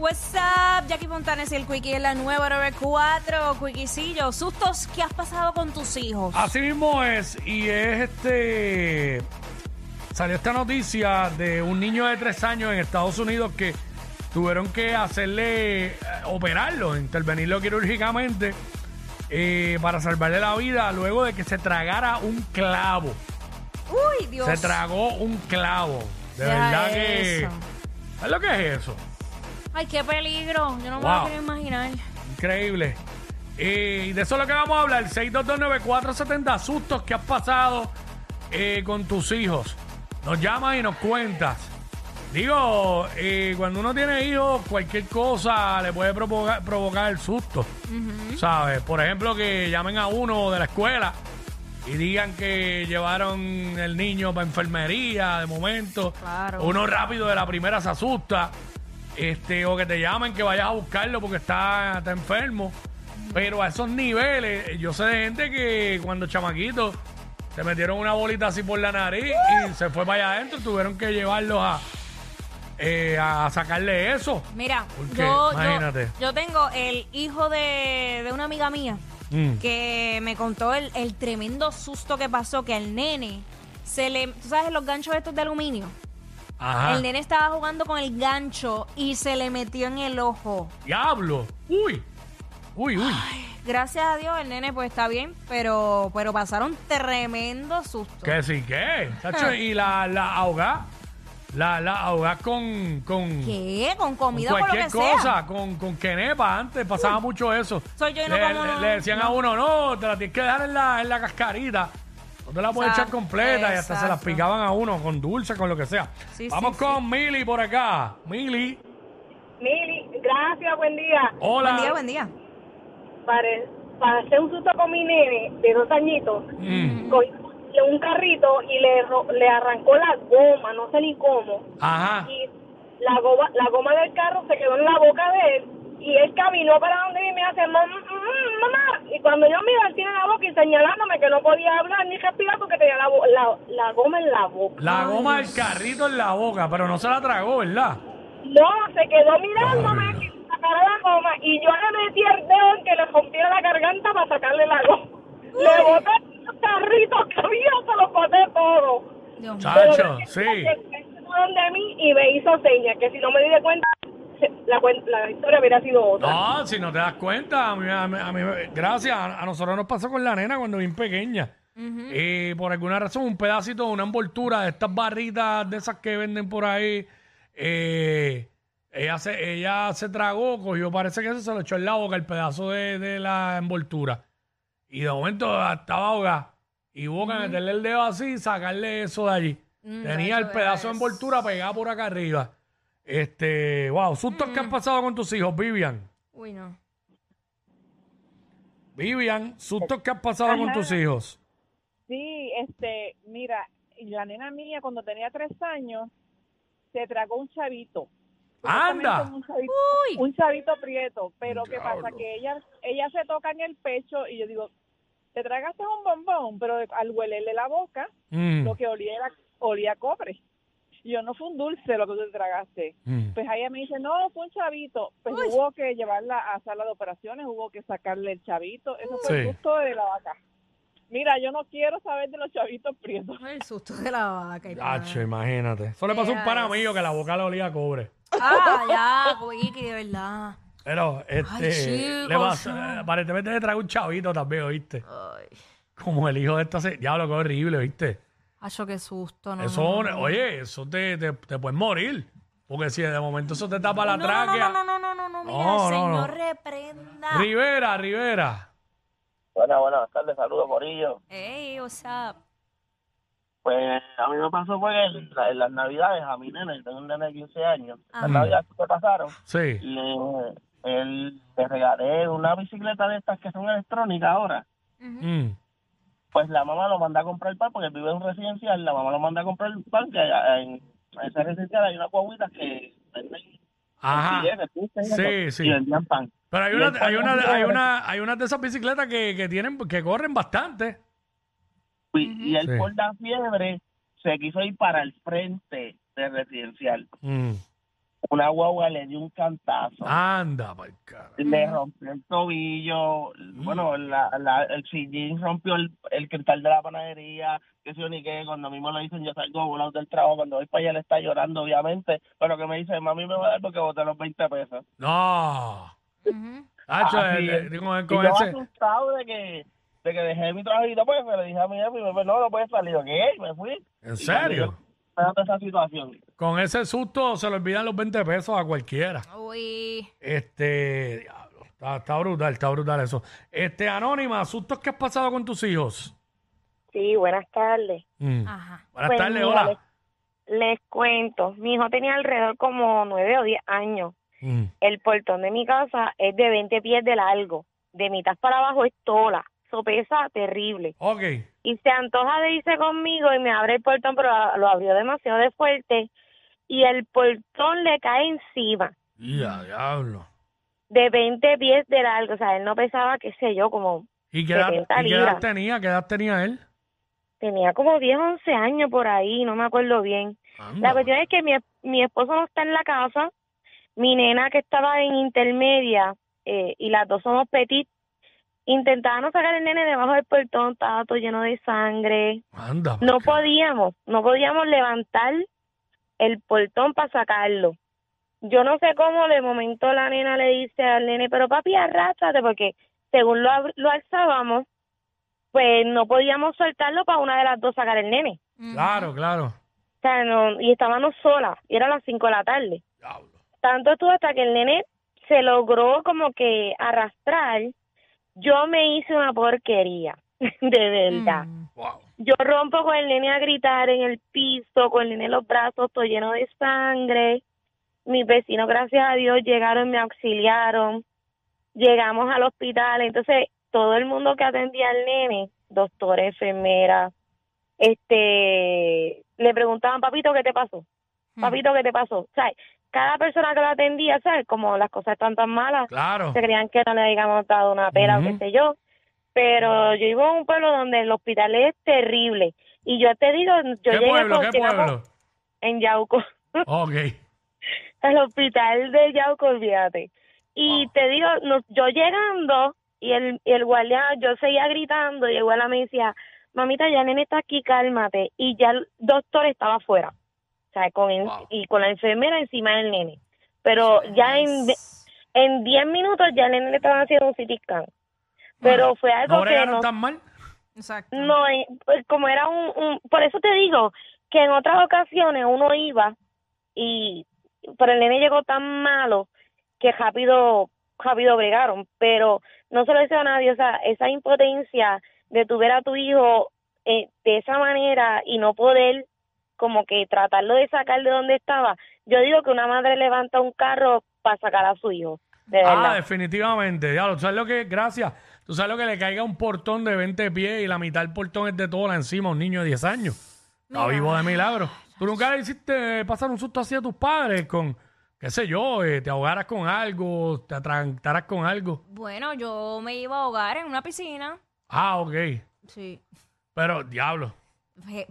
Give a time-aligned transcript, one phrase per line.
[0.00, 0.86] What's up?
[0.88, 3.58] Jackie Fontanes y el Quickie en la nueva 94.
[3.62, 6.34] Quickiecillo, sustos que has pasado con tus hijos.
[6.34, 9.22] Así mismo es, y es este.
[10.14, 13.74] Salió esta noticia de un niño de tres años en Estados Unidos que
[14.32, 18.54] tuvieron que hacerle, eh, operarlo, intervenirlo quirúrgicamente
[19.28, 23.12] eh, para salvarle la vida luego de que se tragara un clavo.
[23.90, 24.46] Uy, Dios.
[24.46, 26.02] Se tragó un clavo.
[26.38, 27.38] De Deja verdad que.
[27.40, 27.48] eso.
[28.16, 28.96] ¿Sabes lo que es eso?
[29.74, 30.76] Ay, qué peligro.
[30.84, 31.14] Yo no me Wow.
[31.22, 31.90] lo quiero imaginar.
[32.32, 32.94] Increíble.
[33.58, 35.04] Eh, Y de eso es lo que vamos a hablar.
[35.08, 37.90] 6229470 sustos que has pasado
[38.50, 39.76] eh, con tus hijos.
[40.24, 41.56] Nos llamas y nos cuentas.
[42.32, 47.66] Digo, eh, cuando uno tiene hijos, cualquier cosa le puede provocar, provocar el susto.
[48.38, 48.80] ¿Sabes?
[48.82, 51.12] Por ejemplo, que llamen a uno de la escuela
[51.86, 56.12] y digan que llevaron el niño para enfermería de momento.
[56.12, 56.62] Claro.
[56.62, 58.50] Uno rápido de la primera se asusta.
[59.16, 62.72] Este, o que te llamen que vayas a buscarlo porque está, está enfermo.
[63.34, 66.94] Pero a esos niveles, yo sé de gente que cuando chamaquitos
[67.54, 69.32] se metieron una bolita así por la nariz
[69.70, 71.80] y se fue para allá adentro, tuvieron que llevarlos a,
[72.78, 74.42] eh, a sacarle eso.
[74.54, 76.08] Mira, Porque, yo, yo, imagínate.
[76.20, 78.96] yo tengo el hijo de, de una amiga mía
[79.32, 79.58] Mm.
[79.58, 83.42] que me contó el, el tremendo susto que pasó, que al nene
[83.84, 84.26] se le...
[84.26, 85.86] ¿Tú sabes los ganchos estos de aluminio?
[86.60, 86.92] Ajá.
[86.94, 90.68] El nene estaba jugando con el gancho y se le metió en el ojo.
[90.84, 91.46] Diablo.
[91.68, 92.02] Uy.
[92.76, 93.14] Uy, uy.
[93.64, 98.14] Gracias a Dios el nene pues está bien, pero, pero pasaron tremendo susto.
[98.24, 99.10] Que sí, ¿qué?
[99.22, 100.86] Chacho, y la, la ahoga.
[101.56, 103.92] La, la ahoga con, con, ¿Qué?
[103.98, 105.12] Con con comida lo cualquier sea.
[105.12, 106.58] cosa, con, con quenepa.
[106.58, 107.82] Antes pasaba mucho eso.
[107.96, 109.32] Soy yo y no le, como le- no- le decían a no.
[109.34, 111.90] uno, no, te la tienes que dejar en la, en la cascarita.
[112.50, 114.24] No te la puedes echar Exacto, completa y hasta se las exacto.
[114.26, 116.06] picaban a uno con dulce, con lo que sea.
[116.32, 118.14] Sí, Vamos sí, con Mili por acá.
[118.26, 118.76] Mili,
[119.60, 121.32] Mili, gracias, buen día.
[121.40, 121.70] hola.
[121.70, 122.28] Buen día, buen día.
[123.24, 123.48] Para,
[124.00, 128.80] para hacer un susto con mi nene de dos añitos, Mm, cogió un carrito y
[128.80, 131.62] le, ro- le arrancó la goma, no sé ni cómo.
[131.80, 132.26] Ajá.
[132.28, 132.48] Y
[133.04, 135.64] la goma, la goma del carro se quedó en la boca de él
[136.00, 139.00] y él caminó para donde y me hace mamá, mamá.
[139.14, 142.16] Y cuando yo miro, él tiene la boca y señalándome que no podía hablar ni
[142.16, 144.82] respirar porque tenía la, la, la goma en la boca.
[144.82, 147.96] La goma del carrito en la boca, pero no se la tragó, ¿verdad?
[148.44, 152.84] No, se quedó mirándome que sacara la goma y yo le metí el dedo en
[152.84, 155.04] que le rompiera la garganta para sacarle la goma.
[155.42, 156.10] Le boté
[156.44, 159.20] los carritos que había, se los boté todo.
[159.58, 160.40] Chacho, sí.
[160.40, 163.86] de mí y me hizo señas que si no me di de cuenta,
[164.66, 166.28] la, historia hubiera sido otra.
[166.30, 169.46] No, si no te das cuenta, a mí, a mí- a mí- gracias, a, a
[169.46, 171.50] nosotros nos pasó con la nena cuando bien pequeña.
[172.12, 176.46] Y por alguna razón, un pedacito, una envoltura de estas barritas de esas que venden
[176.48, 177.06] por ahí,
[177.54, 178.48] eh,
[178.90, 182.16] ella, se, ella se tragó, cogió, parece que eso se lo echó en la boca,
[182.16, 184.24] el pedazo de, de la envoltura.
[184.88, 186.54] Y de momento estaba ahogada.
[186.92, 189.58] Y hubo que meterle el dedo así y sacarle eso de allí.
[189.82, 192.50] Mm, Tenía el pedazo de envoltura pegado por acá arriba.
[193.10, 196.08] Este, wow, sustos que han pasado con tus hijos, Vivian.
[196.32, 196.78] Uy, no.
[198.94, 200.78] Vivian, sustos que has pasado con Ajá.
[200.78, 201.40] tus hijos.
[202.06, 206.08] Sí, este, mira, la nena mía cuando tenía tres años
[206.92, 208.08] se tragó un chavito.
[208.62, 209.30] ¡Anda!
[209.32, 209.72] Un chavito,
[210.10, 210.16] Uy.
[210.18, 212.10] un chavito prieto, pero ¿qué pasa?
[212.16, 214.70] Que ella, ella se toca en el pecho y yo digo,
[215.32, 219.28] te tragaste un bombón, pero al huelerle la boca, Mm, lo que olía era,
[219.58, 220.40] olía a cobre.
[221.02, 222.94] Y yo, no fue un dulce lo que tú te tragaste.
[223.04, 223.32] mm.
[223.34, 225.12] Pues ella me dice, no, fue un chavito.
[225.22, 225.46] Pues Uy.
[225.50, 228.96] hubo que llevarla a sala de operaciones, hubo que sacarle el chavito.
[228.98, 229.34] Eso fue Sí.
[229.40, 230.32] el gusto de la vaca.
[231.08, 233.36] Mira, yo no quiero saber de los chavitos prietos.
[233.48, 234.70] El susto de la vaca.
[234.70, 234.84] y todo.
[234.84, 235.86] Hacho, imagínate.
[235.86, 238.10] Eso le pasó a un pana mío que la boca le olía a cobre.
[238.40, 240.54] Ah, ya, Quickie, de verdad.
[240.84, 245.02] Pero, este, le pasó- aparentemente le trago un chavito también, ¿oíste?
[245.08, 245.46] Ay,
[246.02, 246.96] Como el hijo de esta, se...
[246.96, 248.18] diablo, qué horrible, ¿oíste?
[248.60, 249.62] Acho, qué susto, no.
[249.64, 250.20] eso, no, no.
[250.20, 252.26] oye, eso te, te, te puedes morir.
[252.68, 254.68] Porque si de momento eso te tapa la no, tráquea.
[254.68, 256.24] No, no, no, no, no, no, mira, No, no, no.
[256.26, 257.28] señor reprenda.
[257.38, 258.68] Rivera, Rivera.
[259.54, 261.20] Buenas, buenas tardes, saludos, Morillo.
[261.28, 262.36] Ey, what's up?
[263.62, 266.82] Pues a mí me pasó fue que en, la- en las navidades a mi nene,
[266.82, 268.22] tengo un nene de 15 años, Ajá.
[268.22, 269.78] las navidades que pasaron, Sí.
[269.80, 270.14] le,
[270.84, 274.66] él, le regalé una bicicleta de estas que son electrónicas ahora.
[274.98, 275.50] Mm.
[276.32, 279.10] Pues la mamá lo manda a comprar pan, porque vive en un residencial, la mamá
[279.10, 283.42] lo manda a comprar pan, que en, en ese residencial hay una guaguita que venden
[284.02, 284.42] Ajá.
[285.02, 285.66] Sí, sí.
[285.66, 286.30] y vendían pan.
[286.48, 289.76] Pero hay una, hay una, hay una, hay unas de esas bicicletas que, que tienen,
[289.86, 290.98] que corren bastante.
[292.14, 292.78] Y, él Sí.
[292.78, 293.80] por la fiebre
[294.22, 297.08] se quiso ir para el frente del residencial.
[298.30, 298.34] Mm.
[298.34, 300.06] una guagua le dio un cantazo.
[300.06, 301.30] Anda, pa'l cara.
[301.36, 306.80] Le rompió el tobillo, bueno, la, la, el sillín rompió el, el cristal de la
[306.82, 309.90] panadería, que sé yo ni qué, cuando a mí me lo dicen yo salgo volado
[309.90, 313.26] del trabajo, cuando voy para allá le está llorando obviamente, pero que me dice, mami
[313.26, 314.84] me va a dar porque boté los 20 pesos.
[314.98, 315.86] No.
[316.24, 316.66] Ujú.
[316.86, 318.44] Hacho, con, Y con yo ese.
[318.50, 319.66] asustado de que,
[320.04, 322.68] de que dejé mi trabajito, pues me le dije a mi jefe no, no puedes
[322.70, 323.30] salir, ¿qué?
[323.40, 323.76] Me fui.
[324.02, 324.74] ¿En serio?
[325.16, 326.18] Esa situación.
[326.36, 329.20] Con ese susto se le olvidan los 20 pesos a cualquiera.
[329.36, 330.08] Uy.
[330.18, 333.22] Este, diablo, está, está brutal, está brutal eso.
[333.50, 336.16] Este, Anónima, sustos que has pasado con tus hijos.
[336.92, 338.04] Sí, buenas tardes.
[338.18, 338.46] Mm.
[338.46, 338.84] Ajá.
[338.92, 339.64] Buenas Pues tardes, mira, hola.
[340.46, 344.14] Les, les cuento, mi hijo tenía alrededor como nueve o diez años.
[344.40, 344.64] Mm.
[344.80, 347.66] El portón de mi casa es de 20 pies de largo.
[347.92, 349.44] De mitad para abajo es tola.
[349.70, 350.94] Eso pesa terrible.
[350.98, 351.22] Ok.
[351.62, 355.38] Y se antoja de irse conmigo y me abre el portón, pero lo abrió demasiado
[355.38, 356.10] de fuerte.
[356.66, 360.26] Y el portón le cae encima Ya, diablo.
[360.88, 362.34] de 20 pies de largo.
[362.34, 365.14] O sea, él no pesaba, qué sé yo, como ¿Y qué edad, 70 y qué
[365.14, 365.40] edad libras.
[365.40, 365.80] tenía?
[365.80, 366.58] ¿Qué edad tenía él?
[367.38, 370.36] tenía como 10, 11 años por ahí, no me acuerdo bien.
[370.58, 370.88] Anda.
[370.88, 371.52] La cuestión es que mi,
[371.82, 373.30] mi esposo no está en la casa,
[373.96, 376.14] mi nena que estaba en intermedia
[376.44, 377.88] eh, y las dos somos petit,
[378.72, 382.42] intentábamos sacar el nene debajo del portón, estaba todo lleno de sangre.
[382.52, 382.98] Anda.
[383.00, 385.34] No podíamos, no podíamos levantar
[386.18, 387.72] el portón para sacarlo.
[388.42, 392.40] Yo no sé cómo de momento la nena le dice al nene, pero papi, arrástrate,
[392.40, 392.74] porque
[393.10, 394.66] según lo, lo alzábamos,
[395.52, 398.40] pues no podíamos soltarlo para una de las dos sacar el nene.
[398.72, 399.46] Claro, claro.
[399.46, 402.82] O sea, no, y estábamos solas, y era las 5 de la tarde.
[402.98, 403.28] Diablo.
[403.60, 404.84] Tanto estuvo hasta que el nene
[405.28, 407.62] se logró como que arrastrar.
[408.34, 411.44] Yo me hice una porquería, de verdad.
[411.44, 411.68] Mm.
[411.74, 412.00] Wow.
[412.18, 415.46] Yo rompo con el nene a gritar en el piso, con el nene en los
[415.46, 417.42] brazos, todo lleno de sangre.
[418.04, 421.04] Mis vecinos, gracias a Dios, llegaron, me auxiliaron.
[421.74, 427.10] Llegamos al hospital, entonces todo el mundo que atendía al nene, doctora, enfermera,
[427.78, 430.84] este, le preguntaban, papito, ¿qué te pasó?
[431.36, 431.40] Mm.
[431.40, 432.18] Papito, ¿qué te pasó?
[432.20, 432.52] O sea,
[432.90, 434.46] cada persona que lo atendía, ¿sabes?
[434.46, 436.32] Como las cosas están tan malas, Claro.
[436.32, 438.74] se creían que no le habíamos dado una pela o qué sé yo.
[439.32, 442.54] Pero yo vivo en un pueblo donde el hospital es terrible.
[442.84, 443.52] Y yo te digo,
[443.82, 444.36] yo ¿Qué llegué pueblo?
[444.40, 445.02] con- ¿Qué pueblo?
[445.60, 446.22] en Yauco,
[446.66, 446.92] Ok.
[448.02, 450.10] el hospital de Yauco, olvídate.
[450.54, 455.36] Y te digo, no- yo llegando y el, y el guardia, yo seguía gritando y
[455.36, 456.14] el guardia me decía,
[456.54, 458.30] mamita, ya nene está aquí, cálmate.
[458.36, 460.12] Y ya el doctor estaba afuera,
[460.70, 461.46] o sea, con el- Wow.
[461.50, 463.18] y con la enfermera encima del nene.
[463.62, 464.66] Pero ya en,
[465.34, 467.84] en 10 minutos ya el nene le estaban haciendo un CT scan.
[468.62, 470.20] Pero fue algo ¿No que no, tan mal?
[470.76, 471.16] Exacto.
[471.16, 473.92] no, eh, pues como era un, un, por eso te digo
[474.30, 476.14] que en otras ocasiones uno iba
[476.74, 477.26] y,
[477.78, 479.28] pero el nene llegó tan malo
[479.78, 482.40] que rápido, rápido bregaron, pero
[482.70, 485.96] no se lo deseo a nadie, o sea, esa impotencia de tu ver a tu
[485.96, 486.50] hijo
[486.84, 489.06] eh, de esa manera y no poder
[489.60, 491.76] como que tratarlo de sacar de donde estaba,
[492.06, 495.92] yo digo que una madre levanta un carro para sacar a su hijo, de Ah,
[495.94, 496.90] definitivamente.
[496.92, 497.64] Diablo, ¿tú sabes lo que?
[497.64, 498.12] Gracias.
[498.46, 501.12] Tú sabes lo que le caiga un portón de 20 pies y la mitad del
[501.12, 503.52] portón es de tola encima a un niño de 10 años.
[503.68, 504.68] Está vivo de milagro.
[504.98, 507.76] ¿Tú nunca le hiciste pasar un susto así a tus padres con,
[508.18, 511.84] qué sé yo, eh, te ahogaras con algo, te atrancaras con algo?
[511.88, 514.38] Bueno, yo me iba a ahogar en una piscina.
[514.68, 515.14] Ah, ok.
[515.68, 516.00] Sí.
[516.54, 517.32] Pero, diablo,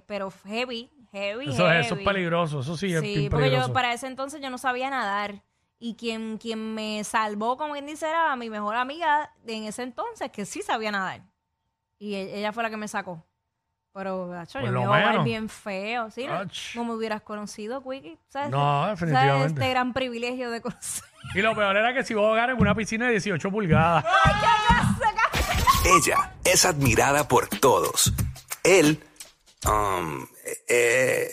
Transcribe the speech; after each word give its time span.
pero 0.07 0.31
heavy, 0.45 0.89
heavy, 1.11 1.49
eso, 1.49 1.69
es- 1.71 1.85
eso 1.85 1.95
es 1.95 1.99
heavy. 2.01 2.05
peligroso. 2.05 2.59
Eso 2.61 2.77
sí, 2.77 2.93
es 2.93 3.01
Sí, 3.01 3.27
porque 3.29 3.45
peligroso. 3.45 3.67
yo 3.69 3.73
para 3.73 3.93
ese 3.93 4.07
entonces 4.07 4.41
yo 4.41 4.49
no 4.49 4.57
sabía 4.57 4.89
nadar. 4.89 5.41
Y 5.81 5.95
quien, 5.95 6.37
quien 6.37 6.73
me 6.75 7.03
salvó, 7.05 7.55
como 7.57 7.71
quien 7.73 7.85
dice, 7.85 8.07
era 8.09 8.35
mi 8.35 8.49
mejor 8.49 8.75
amiga 8.75 9.31
de 9.45 9.55
en 9.55 9.63
ese 9.63 9.83
entonces, 9.83 10.29
que 10.29 10.45
sí 10.45 10.61
sabía 10.61 10.91
nadar. 10.91 11.21
Y 11.97 12.15
e- 12.15 12.37
ella 12.39 12.51
fue 12.51 12.63
la 12.63 12.69
que 12.69 12.75
me 12.77 12.87
sacó. 12.89 13.23
Pero, 13.93 14.27
gacho, 14.27 14.59
Por 14.59 14.67
yo 14.67 14.71
lo 14.73 14.79
me 14.81 14.85
iba 14.85 14.93
a 14.93 14.97
ahogar 14.97 15.11
menos. 15.13 15.25
bien 15.25 15.49
feo. 15.49 16.11
¿sí? 16.11 16.27
No, 16.27 16.33
Ach. 16.35 16.75
no 16.75 16.83
me 16.83 16.93
hubieras 16.93 17.21
conocido, 17.21 17.81
Quickie. 17.81 18.17
¿Sabes? 18.27 18.49
No, 18.51 18.57
¿Sabes 18.83 18.99
definitivamente. 18.99 19.47
este 19.61 19.69
gran 19.69 19.93
privilegio 19.93 20.51
de 20.51 20.61
conocer? 20.61 21.03
Y 21.35 21.41
lo 21.41 21.53
peor 21.55 21.75
era 21.75 21.93
que 21.93 22.03
si 22.03 22.13
iba 22.13 22.21
a 22.21 22.25
ahogar 22.27 22.49
en 22.49 22.57
una 22.61 22.73
piscina 22.75 23.05
de 23.05 23.11
18 23.11 23.49
pulgadas. 23.51 24.05
Ella 25.85 26.33
es 26.43 26.65
admirada 26.65 27.27
por 27.27 27.47
todos. 27.47 28.13
Él, 28.63 29.03
um, 29.65 30.25
eh, 30.67 31.31